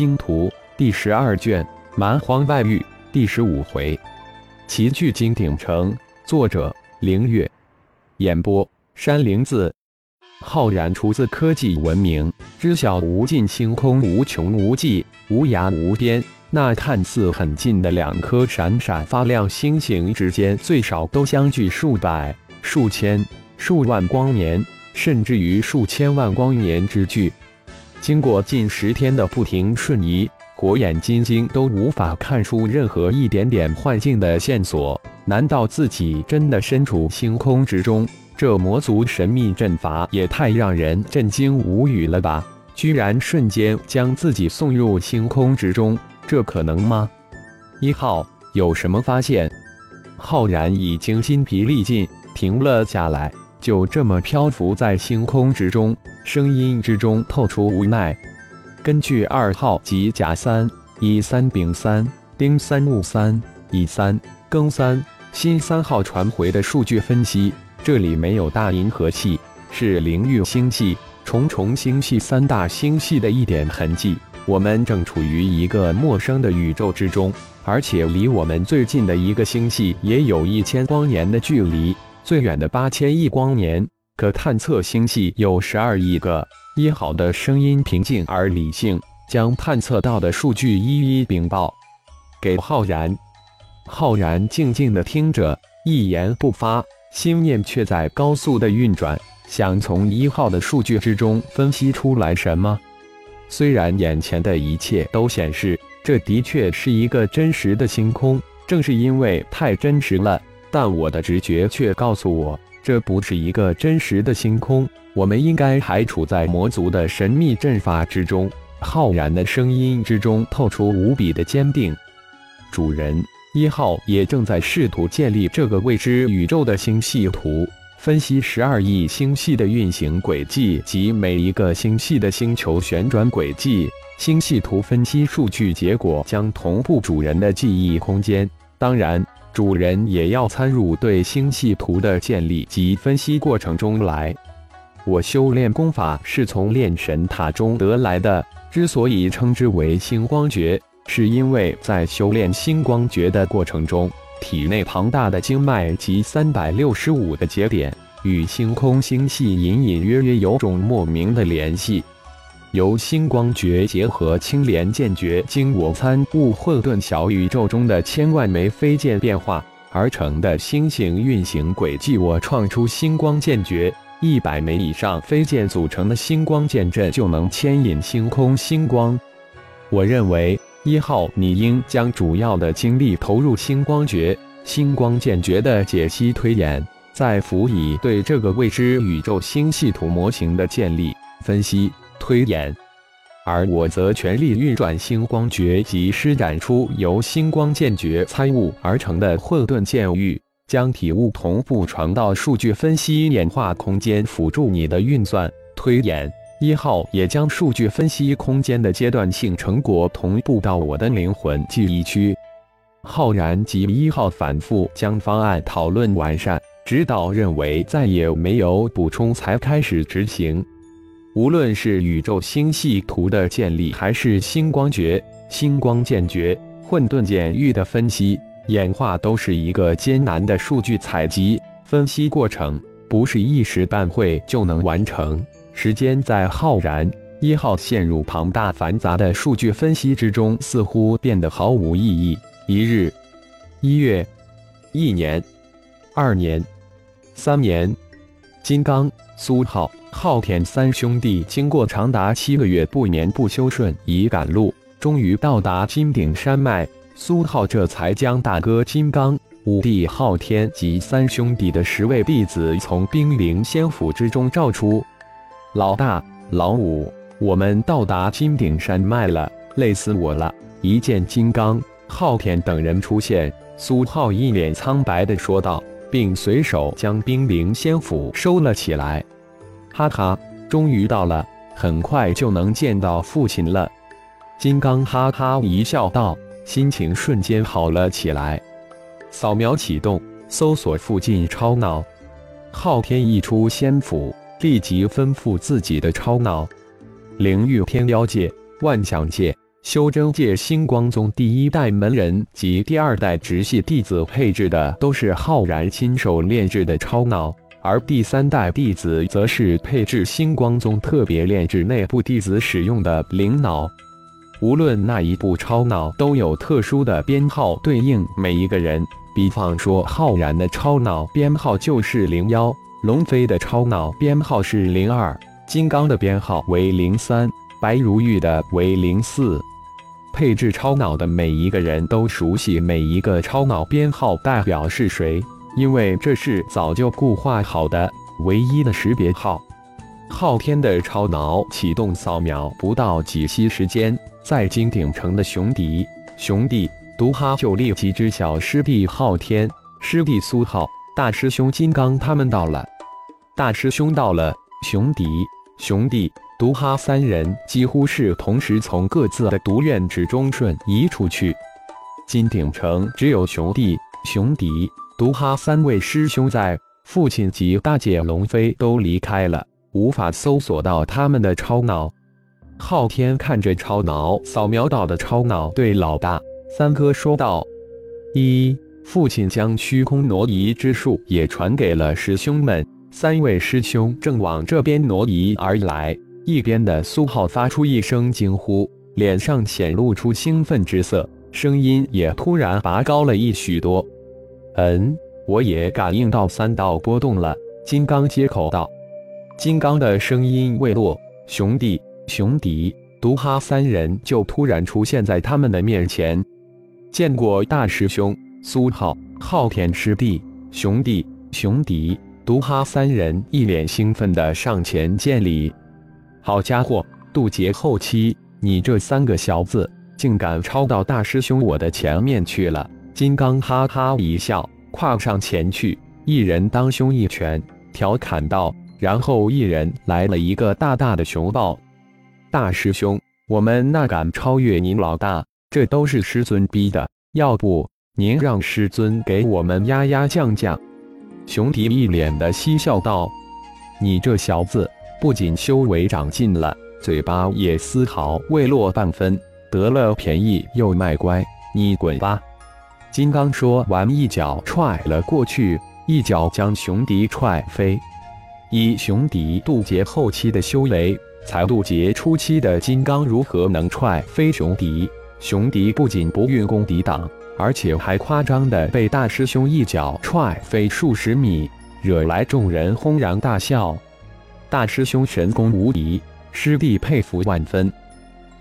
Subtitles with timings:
[0.00, 0.48] 星图》
[0.78, 1.62] 第十二卷
[1.94, 2.78] 《蛮荒外域》
[3.12, 4.00] 第十五回。
[4.66, 7.46] 齐聚金鼎城，作者：凌月，
[8.16, 9.70] 演播：山灵子。
[10.40, 16.24] 浩然出自科技文明，知晓无尽星空无穷无际，无涯无边。
[16.48, 23.22] 那看似很近的两颗闪闪发亮星星之间，最少都相距数百、数千、
[23.58, 24.64] 数万光年，
[24.94, 27.30] 甚至于数千万光年之距。
[28.00, 34.98] 经过近十天的不停瞬移，火眼金睛都无法看出任何一点点幻境的线索。
[35.26, 38.08] 难道自己真的身处星空之中？
[38.38, 42.42] 这魔族神秘阵法也太让人震惊无语了吧！
[42.74, 47.08] 居然瞬间将自己送入星空之中，这可能吗？
[47.82, 49.50] 一号有什么发现？
[50.16, 53.30] 浩然已经筋疲力尽，停了下来，
[53.60, 58.16] 就这么漂浮在星空之中，声音之中透出无奈。
[58.82, 60.68] 根据二号及甲三、
[61.00, 62.06] 乙三、丙三、
[62.38, 64.18] 丁三、戊三、乙三、
[64.50, 67.52] 庚三、辛三号传回的数据分析。
[67.82, 69.38] 这里没有大银河系，
[69.70, 74.16] 是灵域星系、重重星系三大星系的一点痕迹。
[74.46, 77.32] 我们正处于一个陌生的宇宙之中，
[77.64, 83.86] 而且离我们最近的一个星系也有一千光年的距离，最远的八千亿光年。
[84.16, 86.46] 可探测星系有十二亿个。
[86.76, 91.72] 一号的声音平静而理性，将探测到的数据一一禀报
[92.40, 93.16] 给浩然。
[93.86, 96.84] 浩然静静地听着，一言不发。
[97.12, 99.18] 心念却在高速的运转，
[99.48, 102.78] 想从一号的数据之中分析出来什么。
[103.48, 110.40] 虽然眼前的一切都显示这的确是一个真实的星空，正是因为太真实了，
[110.70, 114.88] 但我的直觉却告诉我，这不是一个真实的星空。
[115.14, 118.50] 我们应该还处在魔族的神秘阵法之中。
[118.78, 121.94] 浩然的声音之中透出无比的坚定，
[122.72, 123.22] 主人。
[123.52, 127.66] 一号也正在试图建立这个未知宇宙的星系图，
[127.98, 133.90] 分析十二亿星系的运行轨迹及每一个星系的星球旋转轨迹。
[134.18, 144.34] 星系图分析数据结果将同步主人的记忆空间，当然，主人也要参入对星系图的建立及分析过程中来。
[145.04, 150.80] 我修炼功法是从炼神塔中得来的，之所以称之为星光诀。
[151.06, 154.08] 是因为在修炼星光诀的过程中，
[154.40, 162.04] 体内庞大的经脉及三百六十五个节点与星空星系隐隐约约有种莫名的联系。
[162.72, 179.18] 由星光诀结合青莲剑诀，经我参悟混沌小宇宙中的千万枚飞剑变化而成的星星运行轨迹，我创出星光剑诀，一百枚以上飞剑组成的星光剑阵就能牵引星空星光。
[179.88, 180.58] 我认为。
[180.82, 186.82] 一号，你应将主要的精力投入星光诀、星光剑诀的解析推演，
[187.12, 192.72] 再辅以对这个未知宇宙星系图模型的建立、分析、推演。
[193.44, 205.50] 而我则全力运转星光诀及施展出由星光剑诀参悟而成的混沌剑域，将体悟同步传到数据分析演化空间，辅助你的运算。
[205.74, 206.30] 推演。
[206.60, 212.36] 一号也将数据分析空间的阶段性成果同步到我的灵魂记忆区。
[213.02, 220.62] 浩然及一号反复将方案讨论完善，指导认为再也没有补充，才开始执行。
[221.34, 235.44] 无论是宇宙星系图的建立，还是星光诀、星光剑诀、混沌剑域的分析演化，都是一个艰难的数据采集分析过程，不是一时半会就能完成。
[235.72, 237.08] 时间在浩然
[237.40, 242.36] 一号陷入庞大繁杂的数据分析之中，似乎变得毫无意义。
[242.66, 243.12] 一日，
[243.80, 244.26] 一月，
[244.90, 245.40] 一年，
[246.12, 246.62] 二年，
[247.36, 247.94] 三年，
[248.62, 256.86] 金刚、苏浩、昊天三兄弟经过长达七个月不眠不休瞬移赶路，终于到达金顶山脉。
[257.14, 265.04] 苏浩这才将大哥金刚、五弟昊天及三兄弟的十位弟子从冰灵仙府之中召出。
[265.74, 270.54] 老大、老五，我们到达金顶山脉了，累死我了！
[270.82, 279.24] 一见金刚、昊天等人出现，苏浩一脸苍白地说道，并随手将冰灵仙斧收了起来。
[279.92, 283.90] 哈哈，终于到了，很快就能见到父亲了。
[284.58, 288.60] 金刚哈哈一笑道，心情瞬间好了起来。
[289.30, 292.04] 扫描启动，搜索附近超脑。
[292.72, 294.34] 昊天一出仙斧。
[294.60, 296.68] 立即吩咐自己的超脑：
[297.38, 298.52] 灵域天妖界、
[298.82, 313.88] 万象界、修真界星光宗第一代门人及第二代直系弟子配置的都是浩然亲手炼制的超脑，而第三代弟子则是配置星光宗特别炼制内部弟子使用的灵脑。
[314.60, 319.02] 无论那一部超脑都有特殊的编号对应每一个人，
[319.34, 322.70] 比方说浩然的超脑编号就是零幺，
[323.02, 325.34] 龙飞的超脑编号是零二，
[325.66, 327.50] 金刚的编号为零三，
[327.80, 329.58] 白如玉的为零四。
[330.32, 335.42] 配置超脑的每一个人都熟悉每一个超脑编号代表是谁，
[335.76, 338.10] 因为这是早就固化好的
[338.44, 339.60] 唯一的识别号。
[340.28, 346.06] 昊天的超脑启动扫描不到几息时间，在金鼎城的熊迪、
[346.36, 346.88] 熊弟、
[347.18, 349.68] 毒哈就立即知晓师弟昊天、
[350.00, 350.86] 师弟苏浩、
[351.16, 352.86] 大师兄金刚他们到了。
[353.56, 354.54] 大师兄到了，
[354.86, 355.24] 熊迪、
[355.78, 356.30] 熊弟。
[356.60, 361.56] 毒哈三人几乎是同时从各自的毒院之中瞬移出去。
[362.28, 363.96] 金鼎城只有熊弟、
[364.26, 364.68] 熊迪、
[365.16, 372.12] 毒哈三位师兄在，父亲及大姐龙飞都离开了，无法搜索到他们的超脑。
[372.78, 376.38] 昊天看着超脑扫描到的超脑，对老大
[376.76, 377.64] 三哥说道
[378.36, 386.14] ：“一，父亲将虚空挪移之术也传给了师兄们，三位师兄正往这边挪移而来。”
[386.44, 394.04] 一边的苏浩发出一声惊呼，脸上显露出兴奋之色，声音也突然拔高了一许多。
[394.76, 395.16] 嗯，
[395.46, 397.54] 我也感应到三道波动了。
[397.84, 398.88] 金刚接口道。
[399.58, 406.42] 金刚的声音未落，熊弟、熊迪、毒哈三人就突然出现在他们的面前。
[407.12, 410.40] 见过大师兄，苏浩、昊天师弟、
[410.70, 415.70] 熊弟、熊迪、毒哈三人一脸兴奋地上前见礼。
[416.50, 422.90] 好家伙，渡劫后期，你这三个小子竟敢超到大师兄我的前面去了！
[423.14, 427.62] 金刚哈哈一笑，跨上前去，一人当胸一拳，
[427.92, 431.78] 调侃道：“然后一人来了一个大大的熊抱。”
[432.50, 433.16] 大师兄，
[433.46, 435.44] 我们哪敢超越您老大？
[435.70, 440.76] 这都是师尊逼的，要不您让师尊给我们压压降降？
[441.46, 443.30] 熊迪一脸的嬉笑道
[444.02, 449.38] ：“你这小子！”不仅修为长进了，嘴巴也丝毫未落半分，
[449.70, 451.44] 得了便宜又卖乖，
[451.74, 452.40] 你滚吧！
[453.10, 458.00] 金刚说完，一脚踹了过去，一脚将熊迪踹飞。
[458.70, 465.06] 以熊迪渡劫后期的修为，才渡劫初期的金刚如何能踹飞熊迪？
[465.38, 467.28] 熊迪不仅不运功抵挡，
[467.58, 471.68] 而且还夸张的被大师兄一脚踹飞数十米，
[472.00, 473.94] 惹来众人轰然大笑。
[474.70, 476.22] 大师兄神功无敌，
[476.52, 477.92] 师弟佩服万分。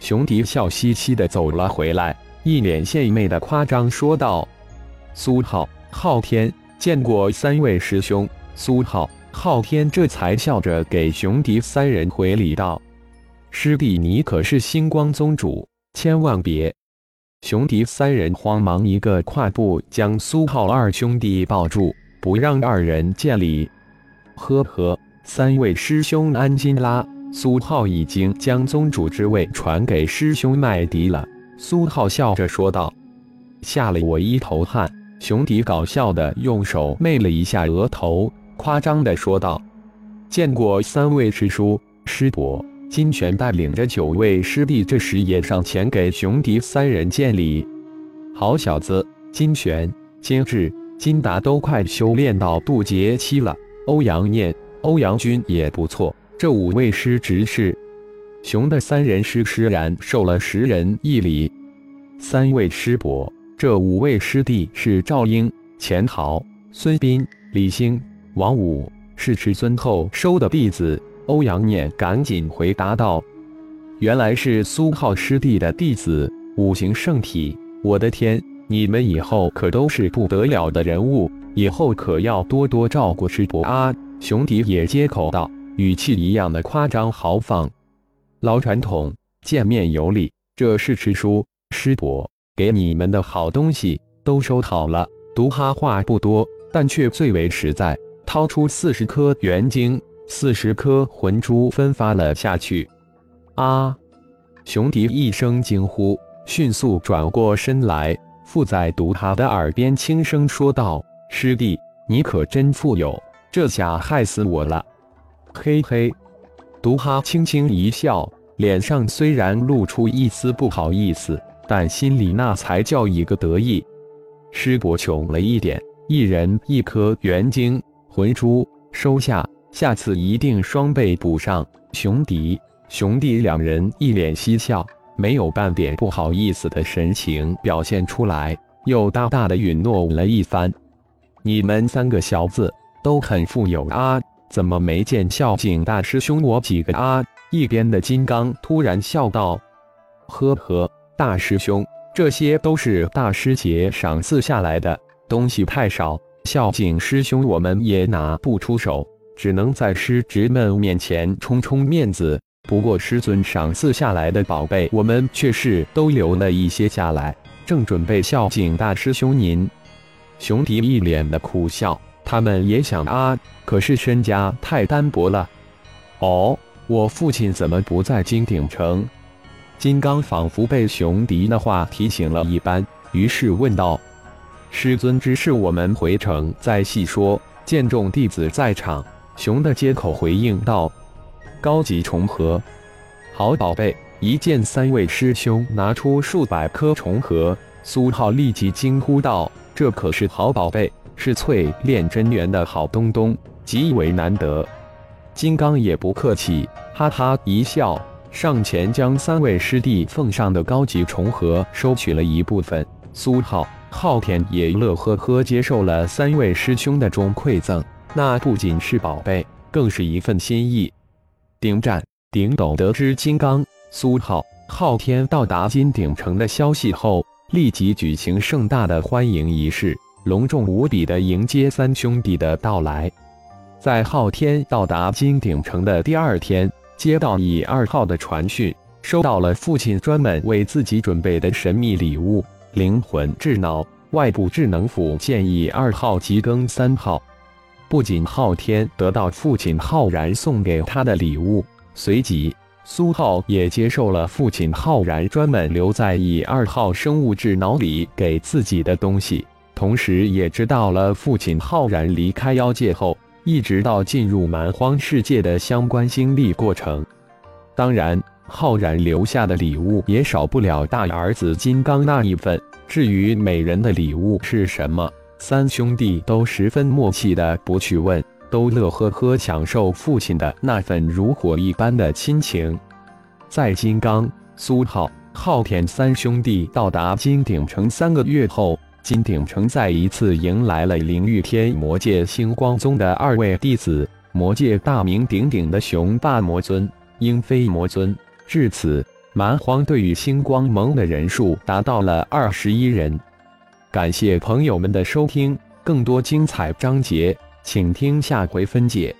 [0.00, 4.48] 熊迪笑嘻嘻的走了回来，一脸献媚的夸张说道
[5.12, 8.26] ：“苏浩、昊天，见过三位师兄。”
[8.56, 12.80] 苏浩、昊天这才笑着给熊迪三人回礼道
[13.52, 16.74] ：“师弟，你可是星光宗主，千万别！”
[17.42, 23.70] 熊迪三人慌忙一个跨步将苏浩二兄弟抱住，不让二人见礼。
[24.34, 24.98] 呵呵。
[25.28, 27.06] 三位师兄安心啦！
[27.34, 31.22] 苏浩已经将宗主之位传给师兄麦迪了。
[31.58, 32.90] 苏浩笑着说道
[33.60, 39.60] ：“吓了我一头汗。”熊迪搞笑的用手媚了一下额头，夸张的说道
[40.30, 47.66] ：“见过三位师叔师伯。”金泉带领着九位师弟，这时也上前给熊迪三人见礼。
[48.34, 49.92] 好小子，金泉、
[50.22, 53.54] 金志、金达都快修炼到渡劫期了。
[53.88, 54.54] 欧阳念。
[54.82, 57.76] 欧阳军也不错，这五位师执事，
[58.42, 61.50] 熊的三人师施然受了十人一礼。
[62.18, 68.00] 三位师伯，这五位师弟是赵英、钱豪、孙斌、李兴、
[68.34, 71.00] 王武，是师尊后收的弟子。
[71.26, 73.22] 欧阳念赶紧回答道
[74.00, 77.58] ：“原来是苏浩师弟的弟子，五行圣体。
[77.84, 87.70] 我的天，你们以后可都是不得了的人物，以后可要多多照顾师伯啊！”熊迪也接口道，语气一样的夸张豪放。
[88.40, 90.30] 老传统，见面有礼。
[90.56, 95.06] 这是师叔师伯给你们的好东西，都收好了。
[95.34, 97.96] 毒哈话不多，但却最为实在，
[98.26, 102.88] 掏出四十颗元晶、四十颗魂珠分发了下去。
[103.54, 103.96] 啊！
[104.64, 113.16] 熊迪一声惊呼，迅速转过身来，附在毒哈的耳边轻声说道：“师弟，你可真富有。”
[113.50, 114.84] 这下害死我了！
[115.54, 116.12] 嘿嘿，
[116.82, 123.84] 毒哈轻轻一笑，脸上虽然露出一丝不好意思，但心里那才叫一个得意。
[124.52, 131.66] 师伯穷了一点，一人一颗元晶魂珠，收下，下次一定双倍补上。
[131.92, 134.86] 熊迪、熊弟两人一脸嬉笑，
[135.16, 140.72] 没有半点不好意思的神情表现出来，又大大的允诺了一番。
[141.42, 147.24] 你们三个小子都很富有啊，怎么没见孝敬大师兄我几个啊？
[147.50, 149.58] 一边的金刚突然笑道
[150.28, 162.40] ：“呵呵，大师兄。”这些都是大师姐赏赐下来的东西太少，孝敬师兄我们也拿不出手，只能在师侄们面前充充面子。
[162.68, 169.70] 不过师尊赏赐下来的宝贝，我们却是都留了一些下来，正准备孝敬大师兄您。
[170.40, 171.98] 熊迪一脸的苦笑，
[172.30, 175.48] 他们也想啊，可是身家太单薄了。
[176.18, 179.08] 哦，我父亲怎么不在金鼎城？
[179.78, 183.98] 金刚仿佛被熊迪的话提醒了一般，于是问道
[184.70, 189.02] ：“师尊之事，我们回城再细说。”见众弟子在场，
[189.34, 190.92] 熊的接口回应道
[191.62, 192.60] ：“高级重合，
[193.34, 204.66] 好宝贝！”一见三位师兄拿出数百颗重合，苏浩立即惊呼道：“这可是好宝贝，是淬炼真元的好东东，极为难得。”
[205.34, 208.00] 金刚也不客气，哈哈一笑。
[208.30, 217.82] 上前将三位师弟奉上的高级重合收取了一部分，苏浩、昊天也乐呵呵接受了三位师兄的钟馈赠。
[218.14, 220.92] 那不仅是宝贝，更是一份心意。
[221.58, 229.96] 顶战、顶斗得知金刚、苏浩、昊天到达金鼎城的消息后，立即举行盛大的欢迎仪式，
[230.28, 233.10] 隆重无比的迎接三兄弟的到来。
[233.80, 236.70] 在昊天到达金鼎城的第二天。
[236.98, 242.44] 接到乙二号的传讯，收到了父亲专门为自己准备的神秘礼物——
[242.74, 247.22] 灵魂智脑外部智能辅建议二号急更三号。
[247.88, 252.52] 不仅昊天得到父亲浩然送给他的礼物，随即
[252.84, 259.46] 苏浩也接受了父亲浩然专门留在乙二号生物智脑里给自己的东西，
[259.78, 263.16] 同时也知道了父亲浩然离开妖界后。
[263.44, 267.06] 一直到进入蛮荒世界的相关经历过程，
[267.74, 272.60] 当然，浩然留下的礼物也少不了大儿子金刚那一份。
[272.86, 282.78] 至于每人的礼物是什么，三兄弟都十分默契的不去问，都乐呵呵享受父亲的那份如火一般的亲情。
[283.48, 288.78] 在金刚、苏浩、昊天三兄弟到达金鼎城三个月后。
[289.02, 298.14] 金鼎城再一次迎来了灵玉天魔界星光宗的二位弟子，魔界大名鼎鼎的雄霸魔尊、鹰飞魔尊。
[298.46, 303.18] 至此，蛮荒对于星光盟的人数达到了二十一人。
[303.90, 309.14] 感谢朋友们的收听，更多精彩章节，请听下回分解。